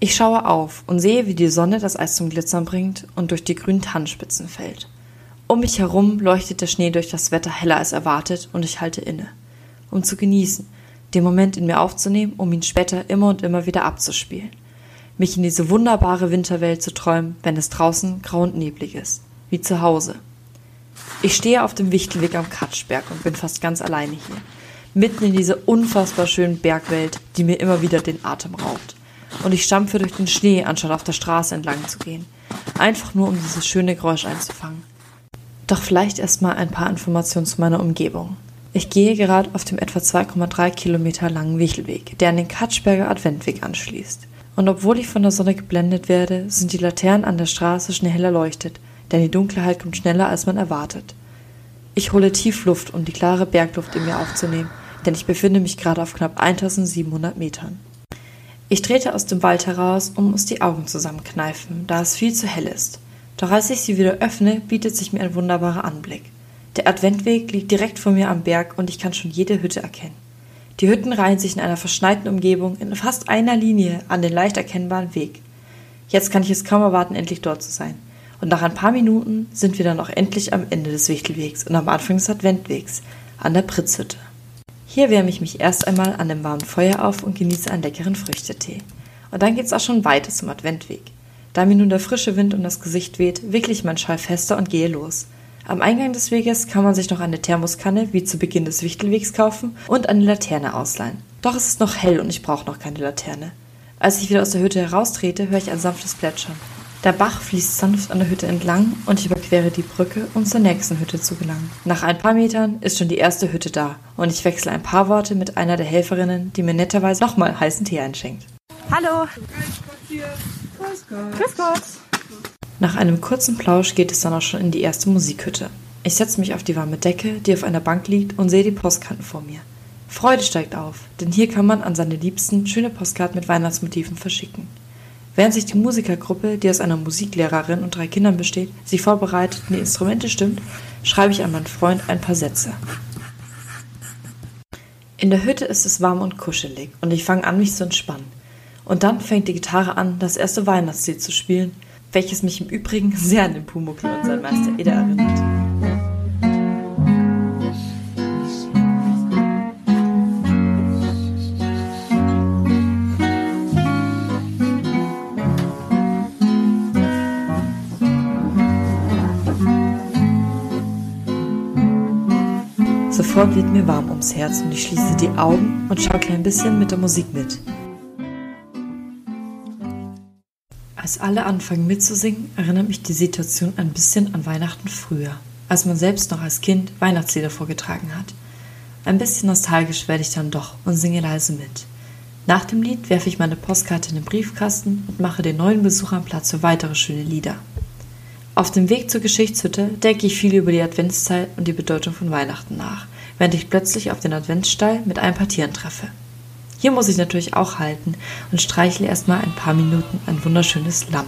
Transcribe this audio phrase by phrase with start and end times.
[0.00, 3.42] Ich schaue auf und sehe, wie die Sonne das Eis zum Glitzern bringt und durch
[3.42, 4.88] die grünen Tannenspitzen fällt.
[5.48, 9.00] Um mich herum leuchtet der Schnee durch das Wetter heller als erwartet und ich halte
[9.00, 9.28] inne,
[9.90, 10.66] um zu genießen,
[11.14, 14.50] den Moment in mir aufzunehmen, um ihn später immer und immer wieder abzuspielen.
[15.16, 19.60] Mich in diese wunderbare Winterwelt zu träumen, wenn es draußen grau und neblig ist, wie
[19.60, 20.14] zu Hause.
[21.22, 24.36] Ich stehe auf dem Wichtelweg am Katschberg und bin fast ganz alleine hier,
[24.94, 28.94] mitten in diese unfassbar schönen Bergwelt, die mir immer wieder den Atem raubt.
[29.44, 32.26] Und ich stampfe durch den Schnee, anstatt auf der Straße entlang zu gehen,
[32.78, 34.82] einfach nur um dieses schöne Geräusch einzufangen.
[35.66, 38.36] Doch vielleicht erstmal ein paar Informationen zu meiner Umgebung.
[38.72, 43.62] Ich gehe gerade auf dem etwa 2,3 Kilometer langen Wichelweg, der an den Katschberger Adventweg
[43.62, 44.26] anschließt.
[44.56, 48.24] Und obwohl ich von der Sonne geblendet werde, sind die Laternen an der Straße schnell
[48.24, 51.14] erleuchtet, denn die Dunkelheit kommt schneller, als man erwartet.
[51.94, 54.70] Ich hole tief Luft, um die klare Bergluft in mir aufzunehmen,
[55.06, 57.78] denn ich befinde mich gerade auf knapp 1700 Metern.
[58.70, 62.46] Ich trete aus dem Wald heraus und muss die Augen zusammenkneifen, da es viel zu
[62.46, 63.00] hell ist.
[63.38, 66.24] Doch als ich sie wieder öffne, bietet sich mir ein wunderbarer Anblick.
[66.76, 70.14] Der Adventweg liegt direkt vor mir am Berg und ich kann schon jede Hütte erkennen.
[70.80, 74.58] Die Hütten reihen sich in einer verschneiten Umgebung in fast einer Linie an den leicht
[74.58, 75.40] erkennbaren Weg.
[76.08, 77.94] Jetzt kann ich es kaum erwarten, endlich dort zu sein.
[78.40, 81.74] Und nach ein paar Minuten sind wir dann auch endlich am Ende des Wichtelwegs und
[81.74, 83.02] am Anfang des Adventwegs,
[83.38, 84.18] an der Pritzhütte.
[84.90, 88.16] Hier wärme ich mich erst einmal an dem warmen Feuer auf und genieße einen leckeren
[88.16, 88.78] Früchtetee.
[89.30, 91.02] Und dann geht's auch schon weiter zum Adventweg.
[91.52, 94.56] Da mir nun der frische Wind um das Gesicht weht, wickle ich meinen Schal fester
[94.56, 95.26] und gehe los.
[95.66, 99.34] Am Eingang des Weges kann man sich noch eine Thermoskanne wie zu Beginn des Wichtelwegs
[99.34, 101.18] kaufen und eine Laterne ausleihen.
[101.42, 103.52] Doch es ist noch hell und ich brauche noch keine Laterne.
[104.00, 106.56] Als ich wieder aus der Hütte heraustrete, höre ich ein sanftes Plätschern.
[107.08, 110.60] Der Bach fließt sanft an der Hütte entlang und ich überquere die Brücke, um zur
[110.60, 111.70] nächsten Hütte zu gelangen.
[111.86, 115.08] Nach ein paar Metern ist schon die erste Hütte da und ich wechsle ein paar
[115.08, 118.44] Worte mit einer der Helferinnen, die mir netterweise nochmal heißen Tee einschenkt.
[118.90, 119.26] Hallo!
[120.06, 121.32] Grüß Gott!
[121.32, 121.82] Grüß Gott!
[122.78, 125.70] Nach einem kurzen Plausch geht es dann auch schon in die erste Musikhütte.
[126.02, 128.70] Ich setze mich auf die warme Decke, die auf einer Bank liegt, und sehe die
[128.70, 129.60] Postkarten vor mir.
[130.08, 134.68] Freude steigt auf, denn hier kann man an seine Liebsten schöne Postkarten mit Weihnachtsmotiven verschicken.
[135.38, 139.76] Während sich die Musikergruppe, die aus einer Musiklehrerin und drei Kindern besteht, sich vorbereitet und
[139.76, 140.60] die Instrumente stimmt,
[141.04, 142.72] schreibe ich an meinen Freund ein paar Sätze.
[145.16, 148.26] In der Hütte ist es warm und kuschelig und ich fange an, mich zu entspannen.
[148.84, 151.72] Und dann fängt die Gitarre an, das erste Weihnachtslied zu spielen
[152.12, 155.57] welches mich im Übrigen sehr an den Pumuckl und seinen Meister Eder erinnert.
[173.38, 176.76] Sofort wird mir warm ums Herz und ich schließe die Augen und schaue ein bisschen
[176.76, 177.60] mit der Musik mit.
[180.96, 185.36] Als alle anfangen mitzusingen, erinnert mich die Situation ein bisschen an Weihnachten früher,
[185.68, 188.34] als man selbst noch als Kind Weihnachtslieder vorgetragen hat.
[189.04, 191.86] Ein bisschen nostalgisch werde ich dann doch und singe leise mit.
[192.48, 196.24] Nach dem Lied werfe ich meine Postkarte in den Briefkasten und mache den neuen Besuchern
[196.24, 197.54] Platz für weitere schöne Lieder.
[198.56, 202.32] Auf dem Weg zur Geschichtshütte denke ich viel über die Adventszeit und die Bedeutung von
[202.32, 203.06] Weihnachten nach,
[203.38, 206.08] während ich plötzlich auf den Adventsstall mit ein paar Tieren treffe.
[206.78, 208.14] Hier muss ich natürlich auch halten
[208.52, 211.26] und streichle erstmal ein paar Minuten ein wunderschönes Lamm.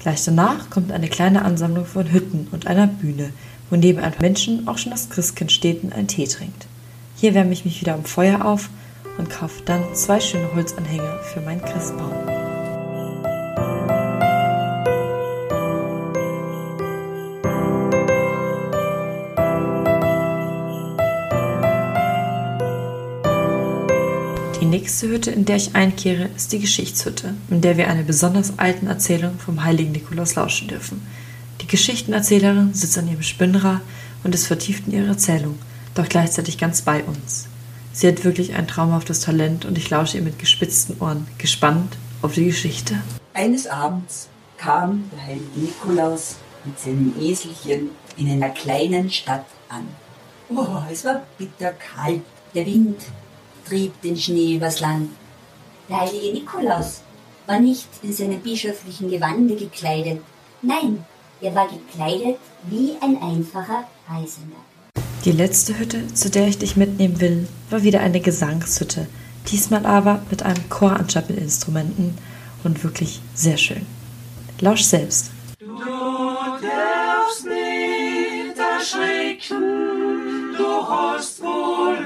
[0.00, 3.30] Gleich danach kommt eine kleine Ansammlung von Hütten und einer Bühne,
[3.70, 6.66] wo neben ein paar Menschen auch schon das Christkind steht und einen Tee trinkt.
[7.16, 8.68] Hier wärme ich mich wieder am Feuer auf
[9.16, 12.43] und kaufe dann zwei schöne Holzanhänger für meinen Christbaum.
[24.64, 28.86] Nächste Hütte, in der ich einkehre, ist die Geschichtshütte, in der wir einer besonders alten
[28.86, 31.02] Erzählung vom heiligen Nikolaus lauschen dürfen.
[31.60, 33.80] Die Geschichtenerzählerin sitzt an ihrem Spinnrad
[34.22, 35.58] und ist vertieft in ihre Erzählung,
[35.94, 37.46] doch gleichzeitig ganz bei uns.
[37.92, 42.34] Sie hat wirklich ein traumhaftes Talent und ich lausche ihr mit gespitzten Ohren, gespannt auf
[42.34, 43.00] die Geschichte.
[43.32, 44.28] Eines Abends
[44.58, 49.86] kam der heilige Nikolaus mit seinem Eselchen in einer kleinen Stadt an.
[50.48, 52.22] Oh, es war bitterkalt.
[52.54, 52.96] Der Wind
[53.64, 55.10] trieb den Schnee übers Land.
[55.88, 57.02] Der heilige Nikolaus
[57.46, 60.20] war nicht in seinem bischöflichen Gewande gekleidet.
[60.62, 61.04] Nein,
[61.40, 62.38] er war gekleidet
[62.68, 64.56] wie ein einfacher Reisender.
[65.24, 69.06] Die letzte Hütte, zu der ich dich mitnehmen will, war wieder eine Gesangshütte.
[69.50, 72.16] Diesmal aber mit einem Chor an Chapel-Instrumenten
[72.62, 73.86] und wirklich sehr schön.
[74.60, 75.30] Lausch selbst.
[75.58, 82.03] Du darfst nicht erschrecken, du hast wohl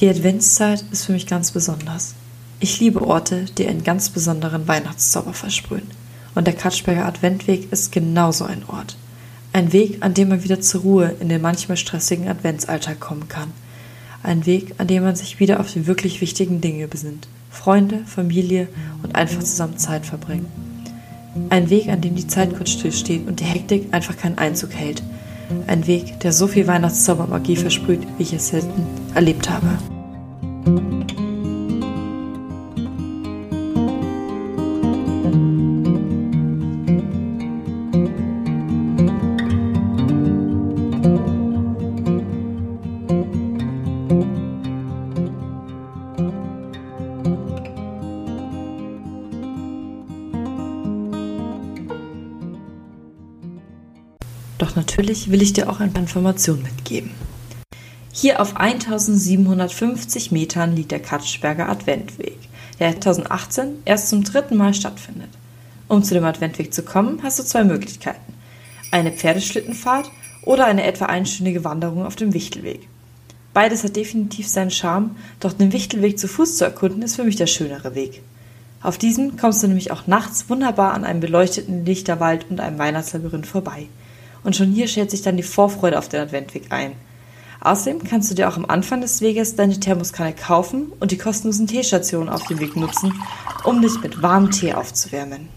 [0.00, 2.14] Die Adventszeit ist für mich ganz besonders.
[2.60, 5.90] Ich liebe Orte, die einen ganz besonderen Weihnachtszauber versprühen.
[6.34, 8.98] Und der Katschberger Adventweg ist genauso ein Ort.
[9.54, 13.52] Ein Weg, an dem man wieder zur Ruhe in den manchmal stressigen Adventsalltag kommen kann.
[14.22, 17.26] Ein Weg, an dem man sich wieder auf die wirklich wichtigen Dinge besinnt.
[17.50, 18.68] Freunde, Familie
[19.02, 20.46] und einfach zusammen Zeit verbringen.
[21.48, 25.02] Ein Weg, an dem die Zeit kurz stillsteht und die Hektik einfach keinen Einzug hält.
[25.66, 29.66] Ein Weg, der so viel Weihnachtszaubermagie versprüht, wie ich es selten erlebt habe.
[54.58, 57.10] Doch natürlich will ich dir auch ein paar Informationen mitgeben.
[58.12, 62.38] Hier auf 1750 Metern liegt der Katschberger Adventweg,
[62.78, 65.28] der 2018 erst zum dritten Mal stattfindet.
[65.88, 68.32] Um zu dem Adventweg zu kommen, hast du zwei Möglichkeiten.
[68.90, 70.10] Eine Pferdeschlittenfahrt
[70.42, 72.88] oder eine etwa einstündige Wanderung auf dem Wichtelweg.
[73.52, 77.36] Beides hat definitiv seinen Charme, doch den Wichtelweg zu Fuß zu erkunden ist für mich
[77.36, 78.22] der schönere Weg.
[78.82, 83.46] Auf diesem kommst du nämlich auch nachts wunderbar an einem beleuchteten Lichterwald und einem Weihnachtslabyrinth
[83.46, 83.88] vorbei
[84.46, 86.92] und schon hier schält sich dann die Vorfreude auf den Adventweg ein.
[87.60, 91.66] Außerdem kannst du dir auch am Anfang des Weges deine Thermoskanne kaufen und die kostenlosen
[91.66, 93.12] Teestationen auf dem Weg nutzen,
[93.64, 95.48] um dich mit warmem Tee aufzuwärmen.